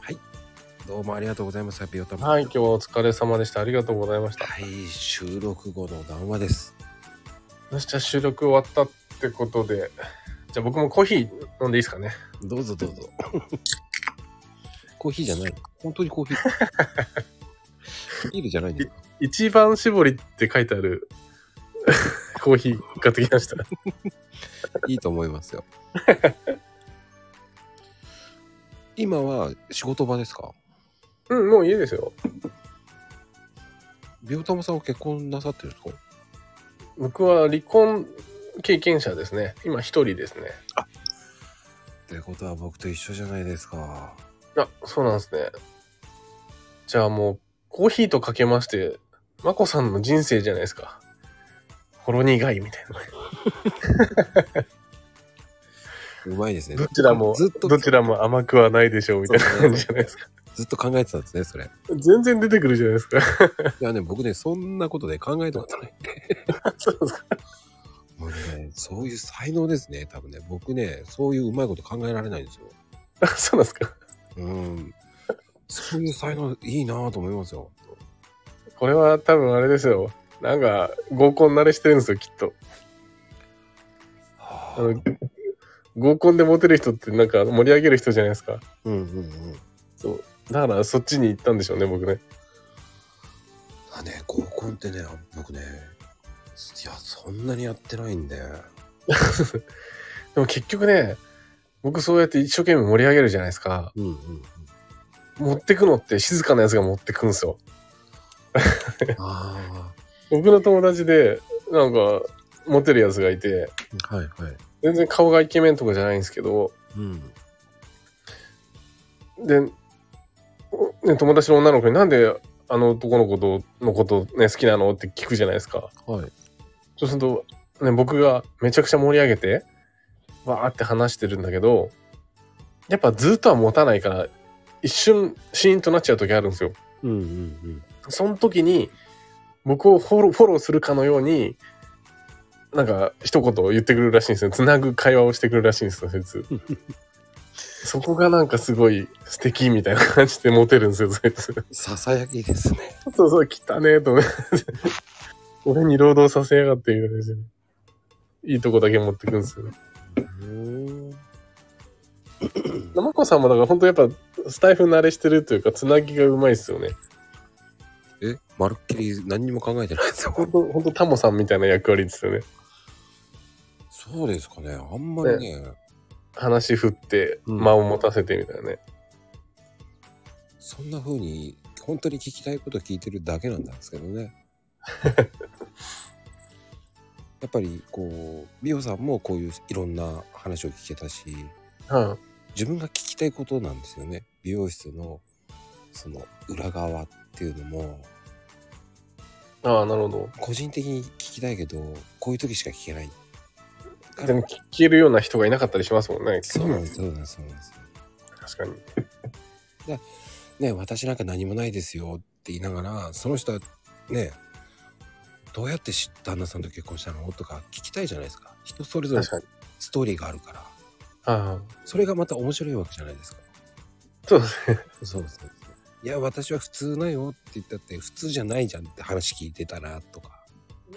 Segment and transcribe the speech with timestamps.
[0.00, 0.18] はい。
[0.86, 1.78] どうもありがとうございます。
[1.78, 2.28] ハッピーオタマ。
[2.28, 3.60] はい、今日はお疲れ様でした。
[3.60, 4.44] ありがとうございました。
[4.44, 6.74] はい、収録後の談話です。
[7.72, 8.90] よし、じゃあ収録終わったっ
[9.20, 9.90] てことで、
[10.52, 11.30] じゃあ僕もコーヒー
[11.62, 12.10] 飲んでいいですかね。
[12.42, 13.08] どうぞどうぞ。
[14.98, 16.36] コーヒーじゃない本当にコーヒー。
[18.32, 21.08] ビールじゃないんですか一番搾りって書いてある
[22.42, 23.56] コーヒー買ってきました。
[24.88, 25.64] いいと思いますよ。
[28.96, 30.52] 今は仕事場ですか？
[31.28, 32.12] うん、もういいですよ。
[34.22, 35.90] ビオタマさんは結婚なさってるんですか？
[36.98, 38.06] 僕は離婚
[38.62, 39.54] 経験者ですね。
[39.64, 40.50] 今一人ですね。
[42.04, 44.14] ってことは僕と一緒じゃないですか。
[44.56, 45.50] あ、そうなんですね。
[46.86, 48.98] じゃあもう、コーヒーとかけまして、
[49.44, 51.00] まこさんの人生じゃないですか。
[52.02, 52.84] ほろ苦いみたい
[54.54, 54.64] な。
[56.26, 56.76] うまいですね。
[56.76, 60.28] どちらも、ずっと、どちらも甘くはないでしょうみたいな感じじゃないですか。
[60.54, 61.64] ずっと考えてたんですね、それ。
[61.64, 63.20] い全然出てくるじゃないですか。
[63.80, 66.44] やね、僕ね、そんなことで考えたことないんで。
[66.76, 67.24] そうですか。
[68.18, 70.40] もうね、そういう才能ですね、多分ね。
[70.48, 72.66] 僕ね、そういううまいこと考えられないんですよ。
[73.20, 73.94] あそうなんですか。
[74.36, 74.94] うん。
[75.68, 77.70] そういう才能いいなぁと思いますよ。
[78.76, 80.10] これは多分あれですよ。
[80.40, 82.52] なんか、合コン慣れしてるんですよ、きっと。
[84.38, 85.02] はあの、
[85.96, 88.60] 合コンでモテる人ってなんか盛り上げる人じゃないですか。
[88.84, 89.58] うんうんうん。
[89.96, 90.24] そう。
[90.50, 92.18] だからそっちに行ったんでしょうね、僕ね。
[93.92, 95.04] あね、合コンってね、
[95.36, 98.36] 僕ね、いや、そんなにやってないんで。
[100.34, 101.16] でも結局ね、
[101.82, 103.92] 僕そうやって一生懸命盛り上げるじゃないですか。
[103.96, 104.42] うんうんうん。
[105.46, 107.58] 持ってくのって静かなやつが持ってくんですよ。
[109.18, 109.92] あ
[110.30, 112.22] 僕の友達で、なんか、
[112.66, 113.70] モテるやつがいて、
[114.08, 114.56] あ、はいはい。
[114.82, 117.20] 全然顔がイケメンとかじゃないんですけど、うん。
[119.46, 119.70] で、
[120.72, 122.34] おね、友達の女の子になんで
[122.68, 125.90] あの男の子とのことね、好きなのって聞くじゃないですか。
[126.06, 126.32] はい。
[126.96, 127.44] そうすると、
[127.82, 129.64] ね、僕がめちゃくちゃ盛り上げて、
[130.44, 131.90] わーって話してるんだけど、
[132.88, 134.26] やっぱずっとは持たないから、
[134.82, 136.72] 一瞬シーンとなっちゃう時あるんですよ。
[137.02, 137.82] んうん。
[138.08, 138.88] その時に、
[139.64, 141.56] 僕をフォローフォローするかのように、
[142.72, 144.50] なんか一言言ってくるらしいんですよ。
[144.50, 146.44] つなぐ会話をしてくるらしいんですよ、そいつ。
[147.54, 151.54] そこがなんかすごい素敵みたいな感じでモテるんですよ、そいつ。
[151.72, 152.78] ささやきですね。
[153.16, 154.28] そうそう、汚ねえと思って。
[155.64, 157.36] 俺に労働させやがって言うんですよ。
[158.44, 159.66] いいとこだけ持ってくんですよ。
[160.42, 161.10] うん。
[162.94, 164.08] 生子さんもだから本当やっぱ
[164.48, 166.90] スタイフ慣れしてるというか、つなぎがうまいですよね。
[168.22, 170.32] え、まるっきり何にも考えてないですよ。
[170.32, 172.40] 本当本当タモさんみたいな役割ですよね。
[173.90, 174.74] そうですかね。
[174.74, 175.62] あんまりね、
[176.34, 178.78] 話振って、うん間を持たせてみたいなね。
[180.58, 184.34] そんな風に、本当に聞きたいこと聞いてるだけなんですけどね。
[187.40, 191.34] やっぱりこう、美穂さんもこういういろんな話を聞けたし、
[191.88, 192.18] は
[192.54, 194.26] 自分が聞きたいことなんですよね。
[194.42, 195.20] 美容室の
[195.92, 198.00] その裏側っていうのも、
[199.64, 199.66] い。
[199.66, 200.30] ああ、なるほど。
[200.38, 203.10] 個人的に聞きたいけど、こういう時しか聞けない。
[204.26, 206.40] でも聞けるような人がいなかったりしますもんね。
[206.42, 207.72] そうなんです、そうなんです、そうなんです。
[208.40, 209.98] 確かに。
[210.58, 213.60] ね、私なんか何もないですよって言いながら、その人は
[214.10, 214.32] ね、
[215.52, 218.54] どうやってし旦那さんと結婚したのとか聞きたいじゃないですか。
[218.64, 219.52] 人それぞれ確かに。
[219.78, 220.60] ストーリーがあるから。
[221.24, 223.38] ああ、それがまた面白いわけじゃないですか。
[224.26, 224.78] そうですね。
[225.02, 225.50] そうですね。
[226.02, 230.40] いや、私は普通だよって言ったって、普通じゃないじゃんって話聞いてたらとか。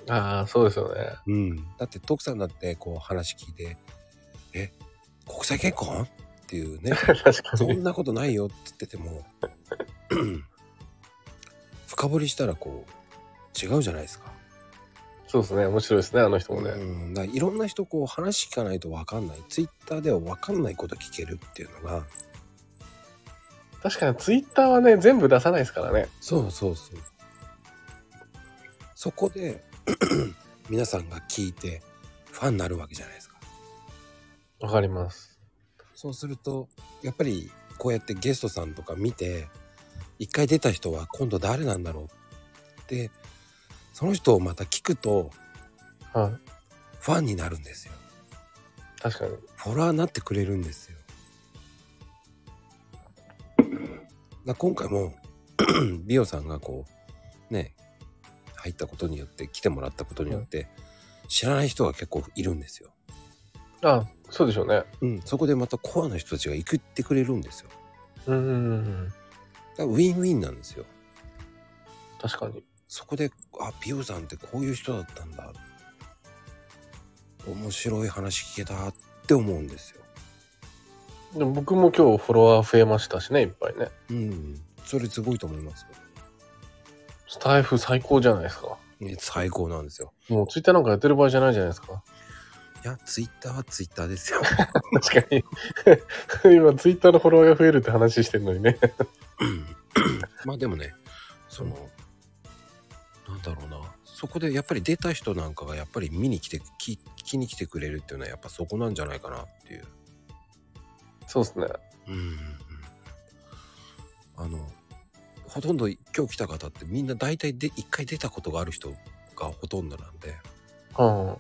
[0.09, 1.13] ああ、そうですよね。
[1.27, 1.55] うん。
[1.77, 3.77] だって徳さんだってこう話聞いて、
[4.53, 4.71] え、
[5.27, 6.07] 国際結婚っ
[6.47, 7.57] ていうね、 確かに。
[7.57, 9.25] そんなことないよって言ってても、
[11.87, 14.31] 深掘りしたらこう、違うじゃないですか。
[15.27, 15.65] そうですね。
[15.65, 16.69] 面白いですね、あの人もね。
[16.69, 17.29] うん。
[17.33, 19.43] いろんな人こう話聞かないと分かんない。
[19.49, 22.05] ツイッターでは分かんないこと聞けるっていうのが、
[23.83, 26.07] 確かにツイッターはね、全部出さないですからね。
[26.21, 26.99] そうそうそう。
[28.95, 29.61] そこで
[30.69, 31.81] 皆さんが聞いて
[32.31, 33.35] ファンになるわけじゃないですか。
[34.61, 35.37] わかります。
[35.93, 36.69] そうすると
[37.01, 39.49] やっぱりこうやってゲストさんとか見て
[40.19, 43.11] 一回出た人は今度誰なんだろうって
[43.91, 45.31] その人をまた聞くと
[46.13, 46.31] はい。
[47.01, 47.93] ファンになるんですよ。
[49.01, 49.31] 確かに。
[49.57, 50.92] フォロワーになってくれるんですよ。
[54.45, 55.13] だ今回も
[56.05, 56.85] 美容さんがこ
[57.49, 57.75] うね
[58.55, 60.67] 入ったことによって来てもらったことによって
[61.27, 62.89] 知らない人が結構いるんですよ。
[63.83, 64.83] あ、そうでしょうね。
[65.01, 67.69] うん、そこでまたコアな人たちが行ってくれるんですよ。
[68.27, 69.07] うんうんうん。
[69.07, 69.17] だか
[69.79, 70.85] らウィンウィンなんですよ。
[72.21, 72.63] 確かに。
[72.87, 75.51] そこで、あ、美容さんってこういう人だったんだ。
[77.47, 78.93] 面白い話聞けたっ
[79.27, 80.02] て思うんですよ。
[81.35, 83.89] でも僕も今日フォロワー増えましたしね、いっぱいね。
[84.11, 84.61] うん。
[84.85, 85.87] それすごいと思いますよ。
[87.27, 88.77] スタイフ最高じゃないですか。
[88.99, 90.13] ね最高なんですよ。
[90.29, 92.03] もうツイッターなんかやってる場合じゃないじゃないですか。
[92.83, 94.41] いや、ツイッターはツイッターですよ。
[95.01, 95.43] 確かに。
[96.55, 98.77] 今ツイッターのフォロワーが増えるって話してるのにね。
[100.45, 100.93] まあでもね、
[101.49, 101.89] その、
[103.27, 103.81] なんだろうな。
[104.05, 109.85] そこでやっぱり出た人なんかがやっぱり見に来て、聞聞きに来てくれるっていうのはやっぱそこなんじゃないかなっていう。
[111.33, 111.65] そうですね。
[112.09, 112.37] うん。
[114.37, 114.59] あの、
[115.47, 115.97] ほとんど今
[116.27, 118.91] 日来た方ってみんな大体で一回出たことがある人
[119.35, 120.35] がほとんどなんで、
[120.99, 121.37] うん。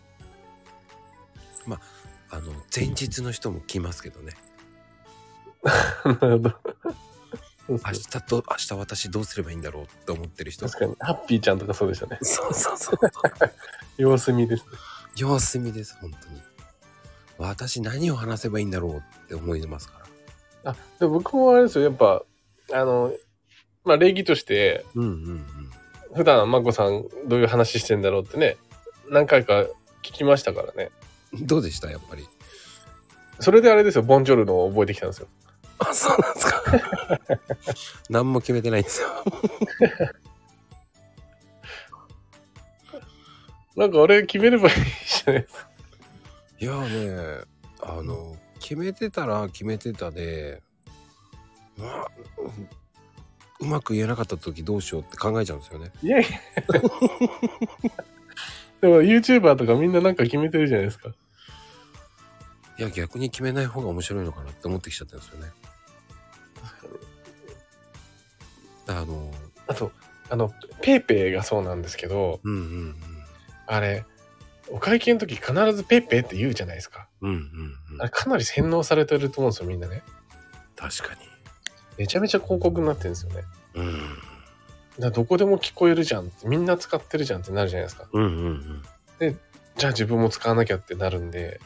[2.31, 4.33] あの、前日の人も来ますけどね。
[5.63, 6.53] なるほど。
[7.69, 10.67] 明日と、明日私どうすればいいんだろうって思ってる人。
[10.67, 10.95] 確かに。
[11.01, 12.17] ハッピーちゃんとかそうでしたね。
[12.23, 12.97] そうそうそう。
[13.97, 14.65] 様子見です。
[15.15, 16.32] 様子見です、本当に。
[17.49, 19.99] 私何を話せばいいんだろうって思いますか
[20.63, 20.71] ら。
[20.71, 21.85] あ、でも僕もあれですよ。
[21.85, 22.23] やっぱ、
[22.71, 23.13] あの、
[23.83, 25.45] まあ礼儀として、うんうんうん。
[26.15, 28.57] 普段まこさんどういう話してんだろうってね、
[29.09, 29.61] 何回か
[30.03, 30.91] 聞きましたからね。
[31.33, 31.89] どうでした？
[31.91, 32.27] やっぱり。
[33.39, 34.03] それであれですよ。
[34.03, 35.27] ボンジョルノを覚えてきたんですよ。
[35.79, 36.63] あ、そうなんですか。
[38.09, 39.07] 何も決めてないんですよ。
[43.75, 45.67] なんか俺決めればいいじゃないですか。
[46.63, 47.43] いやーね、
[47.81, 50.63] あの、決めてたら決めてたで、
[51.77, 52.07] まあ、
[52.37, 52.69] うん
[53.59, 55.91] うまく言えなかった時どうしようって考えちゃうんですよね。
[56.01, 56.29] いやいや。
[58.79, 61.09] でも YouTuber とかみんななんか決めてるじゃないですか。
[62.79, 65.51] いや、逆に決めない方が面白いのかなって思ってきちゃったんですよね。
[68.87, 69.33] あの、
[69.67, 69.91] あと、
[70.29, 72.95] あの、ペイペイがそうなんですけど、うんうん
[73.67, 74.05] あれ、
[74.73, 77.07] お会計の時必ずペイペイって言うじゃないですか。
[77.21, 77.29] うん。
[77.29, 77.41] うんうん
[77.93, 78.05] うんあ。
[78.05, 80.01] れかなり洗脳されてると思うんですよ、みんなね。
[80.75, 81.19] 確かに。
[81.99, 83.43] めちゃめちゃ広告になってるんですよね。
[83.75, 83.99] うん。
[84.97, 88.07] だどこでも聞こえるじゃんって、みんな使ってるじゃんってなるじゃないですか。
[88.11, 88.81] うんうん
[89.19, 89.39] うん。
[89.77, 91.61] じゃあ自分も使わなきゃってなるんで、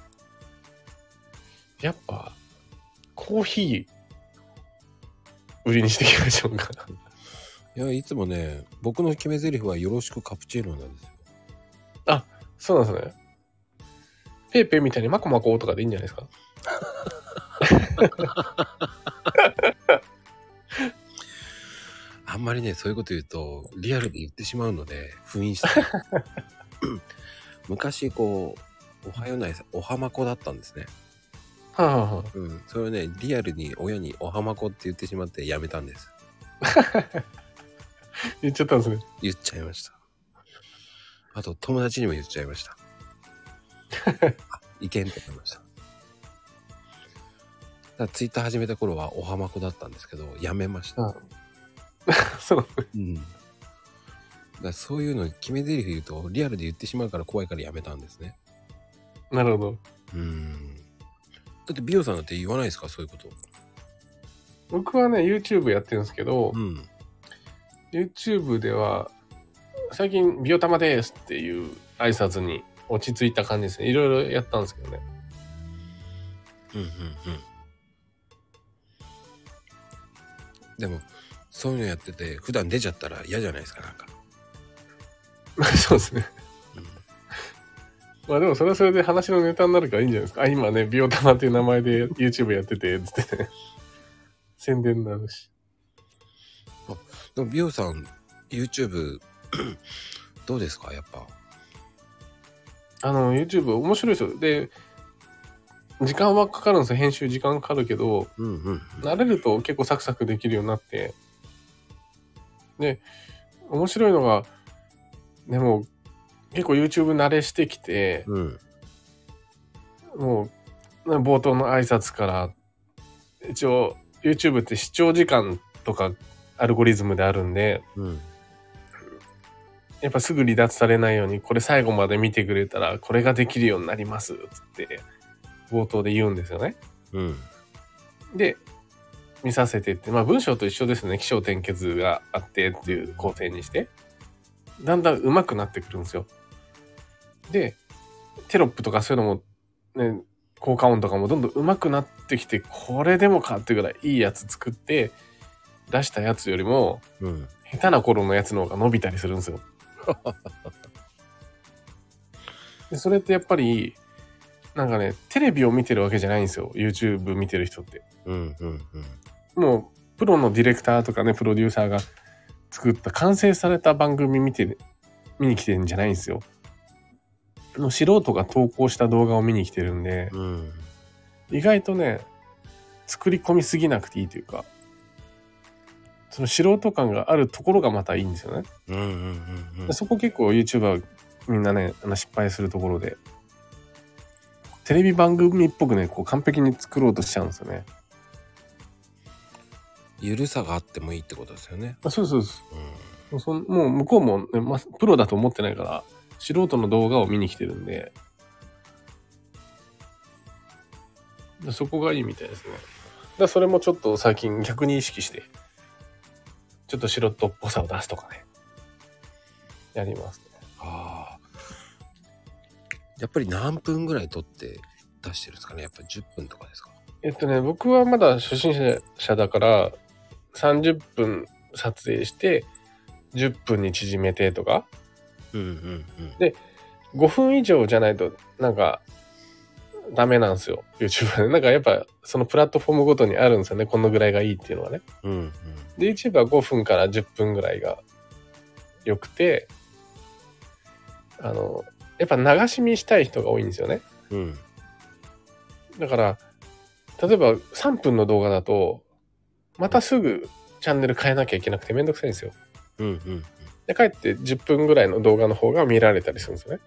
[1.80, 2.34] やっぱ、
[3.16, 3.86] コーヒー、
[5.64, 6.72] 売りにしていきましょうか。
[7.78, 11.10] いや、いつもね、僕の決め台詞はよろしくカプチーノなんですよ。
[12.60, 13.14] そうなんですね。
[14.52, 16.28] ペイペイみたいにマコマコとかでいいんじゃないですか？
[22.26, 25.68] あんまりね、そういうこと言うと、リアルで言ってしまうので、封印して。
[27.70, 28.56] 昔、こ
[29.06, 30.86] う、おはようないさ、おはまこだったんですね。
[31.74, 32.62] はあ、はあはあ、うん。
[32.68, 36.10] それをね、リアルに親におはまこって言ってしまってやめたんです。
[38.42, 39.00] 言っちゃったんですね。
[39.22, 39.97] 言っちゃいました。
[41.38, 42.76] あと、友達にも言っちゃいました。
[44.50, 45.62] あいけんって思いました。
[48.00, 51.16] だツイッター始めた頃はおはまこだったんですけど、やめました。
[52.42, 52.68] そう。
[52.96, 53.24] うん。
[54.64, 58.36] だそういうの決め台詞言うとリアルで言ってしまうから怖いからやめたんですね。
[59.32, 59.78] なるほど。
[60.16, 60.76] うん。
[60.76, 60.82] だ
[61.72, 62.90] って美容さんだって言わないですか？
[62.90, 63.30] そういうこと。
[64.70, 66.84] 僕はね、YouTube やってるんですけど、うん。
[67.94, 69.12] YouTube では、
[69.92, 73.90] 最近、ビオタマですっていう挨拶に落ち着いた感じですね。
[73.90, 75.00] いろいろやったんですけどね。
[76.76, 76.92] うんうんうん。
[80.78, 81.02] でも、
[81.50, 84.08] そういうのやってて、普段出ちゃったら嫌じゃないですか、なんか。
[85.76, 86.26] そうですね。
[86.76, 86.88] うん
[88.28, 90.42] まあでもそれはそれで話のネタになるからいいんじゃないですか。
[90.42, 93.50] あ、今ね、ビオタマっていう名前で YouTube やってて、つってね。
[94.58, 95.50] 宣伝になるし。
[97.36, 98.06] でも美容さん、
[98.50, 99.20] YouTube、
[100.46, 100.94] どうですか？
[100.94, 101.28] やっぱ。
[103.02, 104.40] あの、YouTube 面白いですよ。
[104.40, 104.70] で、
[106.02, 106.96] 時間はかかるんですよ。
[106.98, 108.82] 編集時間かかるけど、うんうんうん。
[109.02, 111.14] 慣れると結構サクサクできるようになって。
[112.80, 113.00] で、
[113.70, 114.44] 面白いのが、
[115.48, 115.86] でも、
[116.54, 118.60] 結構 YouTube 慣れしてきて、うん。
[120.16, 120.50] も
[121.06, 122.50] う、冒頭の挨拶から、
[123.50, 126.12] 一応、YouTube って視聴時間とか
[126.58, 128.22] アルゴリズムであるんで、うん。
[130.02, 135.00] やっぱすぐ離脱されないように、これ最後まで見てくれたら、これができるようになります、つって、
[135.72, 136.76] 冒頭で言うんですよね。
[137.14, 137.36] うん。
[138.36, 138.58] で、
[139.44, 141.18] 見させてって、まあ文章と一緒ですね。
[141.18, 143.88] 起承転結があってっていう構成にして、
[144.82, 146.28] だんだん上手くなってくるんですよ。
[147.52, 147.76] で、
[148.50, 149.42] テロップとかそういうのも、
[149.96, 150.22] ね、
[150.60, 155.12] 効果音とかもどんどん上手くなってきて、これでもかっていうぐらいいいやつ作って
[155.90, 157.48] 出したやつよりも、うん。
[157.72, 159.60] 下手な頃のやつの方が伸びたりするんですよ。
[162.90, 163.96] でそれってやっぱり、
[164.76, 166.72] なんかね、テレビを見てるわけじゃないんですよ。
[166.76, 168.04] YouTube 見てる人って。
[168.26, 168.82] うんうん
[169.56, 169.64] うん。
[169.64, 172.00] もう、プロのディレクターとかね、プロデューサーが
[172.72, 174.78] 作った完成された番組見て、
[175.40, 176.40] 見に来てるんじゃないんですよ。
[177.78, 180.72] の素人が投稿した動画を見に来てるんで、うん。
[181.52, 182.22] 意外とね、
[183.06, 184.66] 作り込みすぎなくていいというか、
[186.38, 188.64] その素人感があるところがまたいいんですよね。
[188.90, 189.94] うんうんうんうんで。
[189.94, 191.04] そこ結構 YouTuber
[191.48, 193.18] みんなね、あの失敗するところで、
[194.84, 197.86] テレビ番組っぽくね、こう完璧に作ろうとしちゃうんですよね。
[200.22, 201.98] ゆるさがあってもいいってことですよね。
[202.04, 202.76] あそうそうそう。
[202.76, 202.84] うん。
[202.84, 206.04] もうそんもう向こうも、ねま、プロだと思ってないから、
[206.38, 208.14] 素人の動画を見に来てるんで、
[211.64, 212.74] でそこがいいみたいですね。
[213.40, 215.42] だそれもちょっと最近逆に意識して、
[216.88, 218.46] ちょっと素人っぽさを出すとかね、
[219.94, 220.46] やりますね。
[220.80, 221.40] ああ。
[223.20, 224.80] やっぱり何分ぐらい撮って
[225.22, 225.84] 出してるんですかね？
[225.84, 226.92] やっぱ10分とかですか？
[227.24, 229.92] えっとね、僕はまだ初心者だから、
[230.54, 232.64] 30分撮影して、
[233.34, 234.86] 10分に縮めてとか、
[235.54, 236.06] うんうん
[236.40, 237.20] うん。
[237.20, 239.02] 5分以上じゃないと、なんか、
[240.14, 240.84] ダメなんですよ。
[241.00, 241.50] YouTube で。
[241.50, 243.86] なんかやっぱ、そのプラットフォームごとにあるんですよね。
[243.86, 245.02] このぐらいがいいっていうのはね。
[245.24, 245.52] うんうん。
[245.98, 248.00] で、YouTube は5分から10分ぐらいが
[249.06, 249.68] 良くて、
[251.40, 251.84] あの、
[252.18, 254.02] やっぱ流し見したい人が多いんですよね。
[254.32, 254.58] うん。
[256.00, 256.38] だから、
[257.22, 259.04] 例えば3分の動画だと、
[259.78, 260.50] またすぐ
[260.82, 262.52] チャンネル変えなきゃいけなくてめんどくさいんですよ。
[263.00, 263.44] うんうん。
[263.86, 266.80] で、かえって10分ぐらいの動画の方が見られたりするんですよね。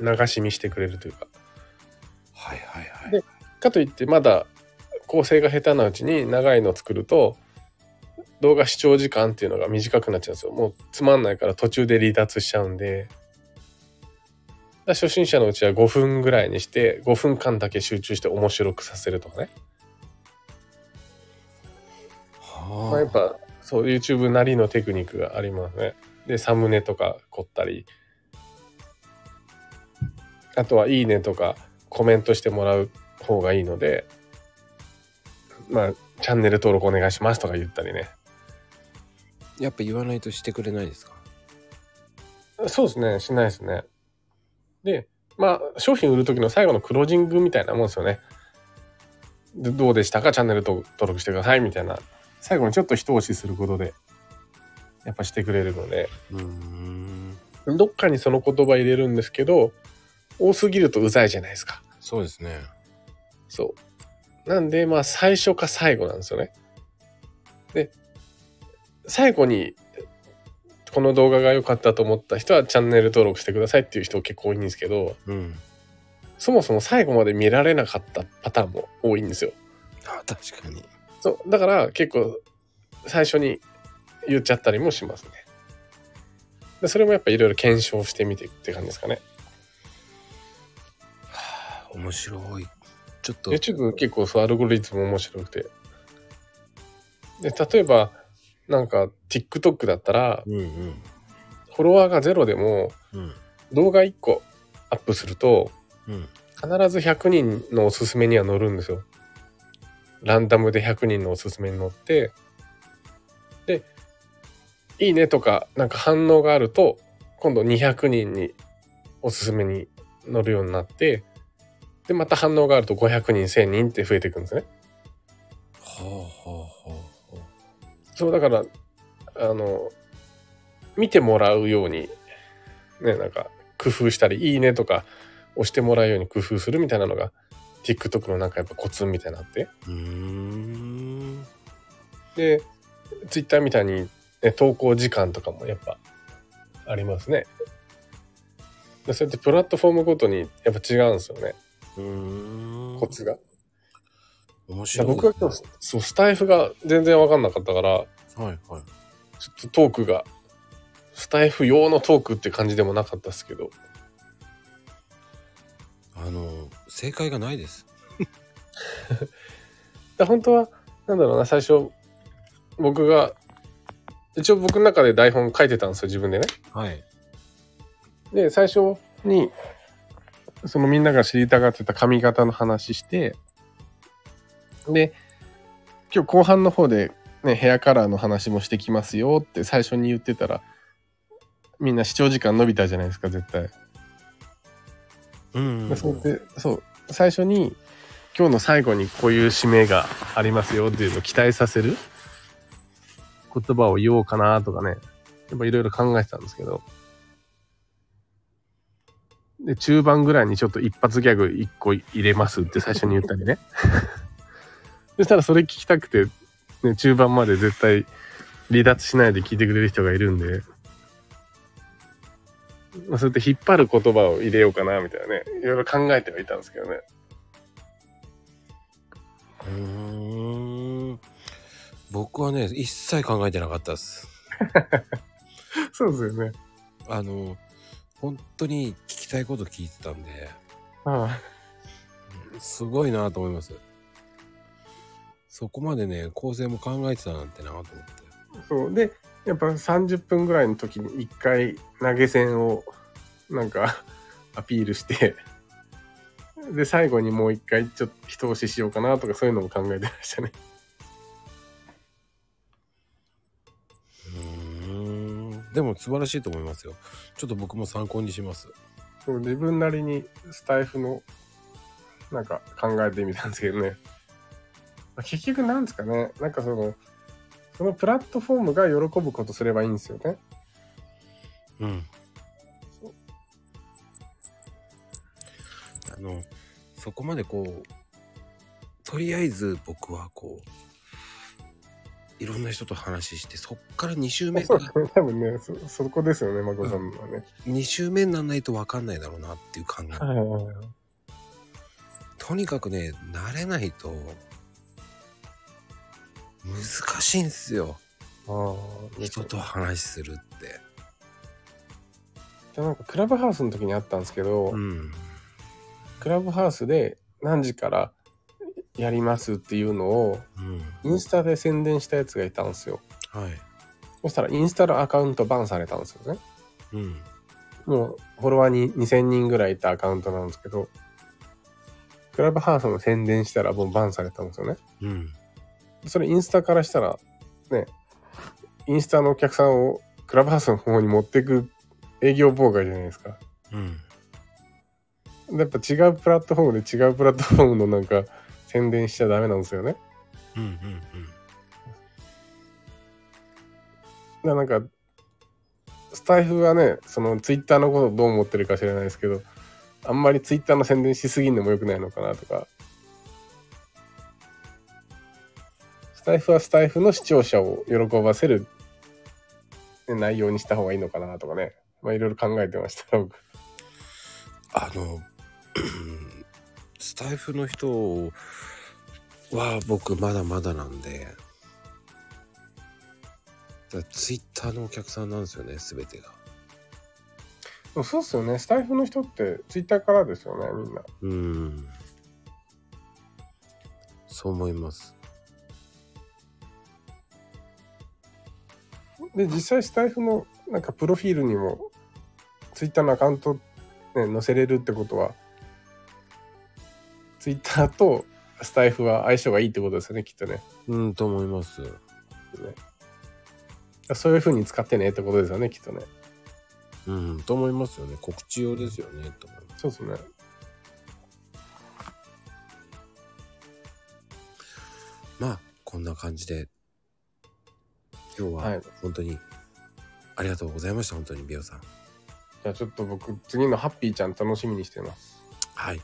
[0.00, 1.26] 流し見してくれるというか。
[2.32, 3.10] はいはいはい。
[3.12, 3.24] で
[3.60, 4.46] かといってまだ
[5.06, 7.36] 構成が下手なうちに長いの作ると
[8.40, 10.52] 動画視聴時間っていうのが短くなっちゃうんですよ。
[10.52, 13.08] もうつまんないから途中で離脱しちゃうんで。
[14.86, 19.48] 初心者のうちは5分ぐらいにして5分間だけ集中して面白くさせるとかね。
[22.42, 25.94] はまあ、やっぱそう YouTube なりのテクニックがありますね。
[26.26, 27.86] でサムネとか凝ったり
[30.56, 31.56] あとはいいねとか
[31.88, 32.90] コメントしてもらう
[33.22, 34.06] 方がいいので
[35.68, 38.08] まあチャンネル登録お願いしますとか言ったりね。
[39.58, 41.12] やっぱ言わないとしてくれないですか？
[42.68, 43.20] そうですね。
[43.20, 43.84] しないですね。
[44.82, 45.06] で
[45.36, 48.20] まあ商品売る時の最後のクロージングみたいなもんですよね。
[49.54, 50.32] でどうでしたか？
[50.32, 51.98] チャンネル登録してくださいみたいな。
[52.40, 53.94] 最後にちょっと一押しすることで
[55.04, 56.08] やっぱしてくれるので。
[56.32, 57.36] うーん。
[57.76, 59.72] どっかにその言葉入れるんですけど、
[60.38, 61.82] 多すぎるとうざいじゃないですか。
[62.00, 62.60] そうですね。
[63.48, 63.74] そ
[64.46, 64.48] う。
[64.48, 66.52] なんで、まあ、最初か最後なんですよね。
[67.72, 67.90] で、
[69.06, 69.74] 最後に、
[70.92, 75.54] この動画が良かったと思った人はチャンネル登録してくださいっていう人結構多いんですけど、うん。
[76.38, 79.52] そもそも最後まで見られなかったパターンも多いんですよ。
[80.06, 80.84] あ確かに。
[81.20, 81.50] そう。
[81.50, 82.38] だから結構
[83.06, 83.60] 最初に
[84.28, 85.30] 言っちゃったりもしますね。
[86.80, 89.20] でそれもやっぱいろいろ検証してみてって感じですかね。
[92.04, 92.66] はあ面白い。
[93.22, 93.50] ちょっと。
[93.50, 95.66] YouTube 結構そうアルゴリズム面白くて。
[97.40, 98.12] で、例えば、
[98.68, 100.94] なんか TikTok だったら、うんうん。
[101.74, 103.32] フォロワーがゼロでもうん。
[103.72, 104.42] 動画1個
[104.90, 105.70] アップすると、
[106.06, 106.28] うん。
[106.54, 109.02] 必ず100人のおすすめには載るんですよ。
[110.22, 112.32] ランダムで100人のおすすめに載って、
[113.66, 113.82] で、
[114.98, 116.98] いいねとかなんか反応があると、
[117.38, 118.54] 今度200人に
[119.20, 119.88] おすすめに
[120.32, 121.24] 載るようになって、
[122.06, 124.64] で、また反応があると500人、1000人って増えていくんですね。
[125.82, 126.10] はあは
[126.46, 127.42] あはあは
[128.14, 128.64] そう、だから、
[129.36, 129.90] あの、
[130.96, 132.08] 見てもらうように、
[133.00, 135.04] ね、なんか、工夫したり、いいねとか、
[135.56, 137.32] 押してもらうように工夫するみたいなのが、
[137.84, 139.68] TikTok のなんかやっぱコツみたいなのあって。
[139.86, 141.44] うーん。
[142.36, 142.62] で、
[143.28, 144.08] Twitter みたいに、
[144.42, 145.98] ね、投稿時間とかもやっぱ、
[146.86, 147.46] ありますね。
[149.06, 151.54] でそうやってプラットフォームごとにやっぱ違うんですよね。
[151.94, 153.36] コツが？
[154.68, 158.06] 面だ白い、僕は今日、そう、スタイフが全然わかんなかったから、は
[158.38, 158.58] いはい。
[158.58, 160.24] ちょっとトークが、
[161.12, 163.70] スタイフ用のトークって感じでもなかったですけど、
[166.16, 167.86] あの、正解がないです。
[170.16, 170.68] で本当は、
[171.06, 171.90] なんだろうな、最初、
[172.78, 173.34] 僕が、
[174.36, 176.46] 一応僕の中で台本書いてたんですよ、自分でね。
[176.72, 177.04] はい。
[178.32, 179.50] で、最初に、
[180.66, 183.36] そのみんなが知りたがってた髪型の話して、
[184.88, 185.12] で、
[186.14, 190.62] 今日後半の方でね、ヘアカラーの話もしてきますよって最初に言ってたら、
[191.80, 193.68] みんな視聴時間伸びたじゃないですか、絶対。
[195.54, 197.74] うんでそうでそう最初に
[198.36, 201.96] 今日の最後にこういう指名がありますよっていうのを期待させる
[203.54, 204.96] 言葉を言おうかなとかね
[205.50, 206.82] やっぱいろいろ考えてたんですけど
[209.64, 213.58] で中盤ぐらいにちょっと一発ギャグ1個入れますって最初に言ったりね。
[215.16, 216.26] そしたらそれ聞きたくて、
[216.82, 218.04] ね、中盤まで絶対
[218.70, 220.62] 離脱しないで聞いてくれる人がいるんで。
[223.08, 225.44] まあ、そうやって引っ張る言葉を入れようかなみたいなね。
[225.62, 227.00] いろいろ考えてはいたんですけどね。
[229.66, 231.20] うーん。
[232.10, 234.28] 僕はね一切考えてなかったです。
[235.92, 236.52] そうですよね。
[237.08, 237.56] あの
[238.20, 240.50] 本当に聞きたいこと聞いてたんで
[241.04, 241.38] あ
[242.58, 243.74] すごいなと思います。
[245.48, 247.92] そこまでね構成も考えてたなんてなと思って。
[248.58, 248.94] あそう。
[248.94, 249.12] で
[249.44, 252.84] やっぱ30分ぐらいの時に1回投げ銭を
[253.50, 254.02] なんか
[254.56, 255.36] アピールして
[256.72, 260.52] で最後にもう1回ちょっと一押ししようかなとかそういうのも考えてましたね
[265.74, 266.94] でも素晴らしいと思いますよ。
[267.36, 268.68] ちょっと僕も参考にします。
[269.26, 271.20] そう自分なりにスタイフの
[272.30, 273.96] なんか考えてみたんですけどね。
[275.16, 276.30] ま あ結局なんですかね。
[276.40, 276.94] なんかその
[277.76, 280.38] そのプラットフォームが喜ぶことすればいいんですよね。
[281.80, 282.06] うん。
[286.16, 286.40] あの
[286.96, 287.82] そこまでこう
[289.02, 290.83] とりあえず僕はこう
[292.38, 294.80] いろんな人と話してそっから2週目そう
[295.14, 300.74] 多分ねそそこですよねまこさんのはね、2週目にならないと分かんないだろうなっていう考えはいはいはい。
[302.38, 304.12] とにかくね慣れないと
[306.64, 307.98] 難しいんですよ。
[308.48, 310.80] ああ人と話するって。
[312.74, 315.12] でなんかクラブハウスの時にあったんですけど、うん。
[316.20, 318.12] クラブハウスで何時から
[318.96, 321.10] やりますっていうのをうん。
[321.10, 323.00] インスタで宣伝したやつがいたんですよ。
[323.30, 323.52] はい。
[324.22, 326.38] そしたらインスタのアカウントバンされたんですよね。
[326.92, 327.16] うん。
[327.86, 330.88] もうフォロワーに2000人ぐらいいたアカウントなんですけど
[332.32, 334.76] クラブハウスの宣伝したらもうバンされたんですよね。
[335.02, 335.28] うん。
[336.06, 337.18] それインスタからしたら
[337.70, 337.86] ね
[338.86, 341.68] インスタのお客さんをクラブハウスの方に持っていく
[342.20, 343.36] 営業妨害じゃないですか。
[343.72, 345.58] うん。
[345.58, 348.24] やっぱ違うプラットフォームで違うプラットフォームのなんか
[348.74, 349.94] 宣伝しちゃダメなんですよね。
[350.56, 351.00] うんうん
[354.42, 354.82] だからなんか
[356.12, 359.40] スタイフはねそのツイッターのことどう思ってるか知らないですけど
[360.04, 362.66] あんまりツイッターの宣伝しすぎんのも良くないのかなとか。
[366.14, 368.66] スタイフはスタイフの視聴者を喜ばせる
[370.08, 371.74] ね内容にした方がいいのかなとかね。
[372.02, 373.36] まあいろいろ考えてました僕。
[374.72, 375.20] あの
[377.04, 378.32] スタイフの人
[379.52, 381.28] は僕まだまだなんで。
[384.10, 386.18] ツイッターのお客さんなんですよね全て
[387.94, 388.02] が。
[388.02, 388.58] そうっすよね。
[388.58, 391.02] スタイフの人ってツイッターからですよねみんな。
[391.20, 391.88] うん。
[394.26, 395.14] そう思います。
[399.36, 401.90] で実際スタイフのなんかプロフィールにも
[402.72, 403.60] ツイッターのアカウント、
[404.14, 405.34] ね、載せれるってことは
[407.44, 408.24] ツイッターと
[408.62, 410.62] スタイフは相性がいいってことですよねきっとね。
[410.88, 411.82] うんと思います。
[414.14, 416.00] そういう風に使ってねってことですよねきっとね。
[417.06, 418.16] うんと思いますよね。
[418.18, 419.82] 告知用ですよねと思います。
[419.82, 420.14] そうですね。
[425.38, 426.70] まあこんな感じで
[428.38, 428.82] 今日ははい。
[429.02, 429.38] 本当に
[430.36, 431.80] ありがとうございました本当に美容さん。
[432.62, 435.42] じゃあちょっと僕次のハッピーちゃん楽しみにしてます。
[435.74, 436.00] はい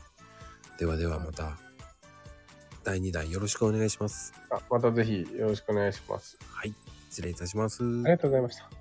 [0.81, 1.59] ではではまた。
[2.83, 4.33] 第2弾よろしくお願いします。
[4.49, 6.39] あまたぜひよろしくお願いします。
[6.49, 6.73] はい
[7.07, 7.83] 失礼いたします。
[7.83, 8.80] ありがとうございました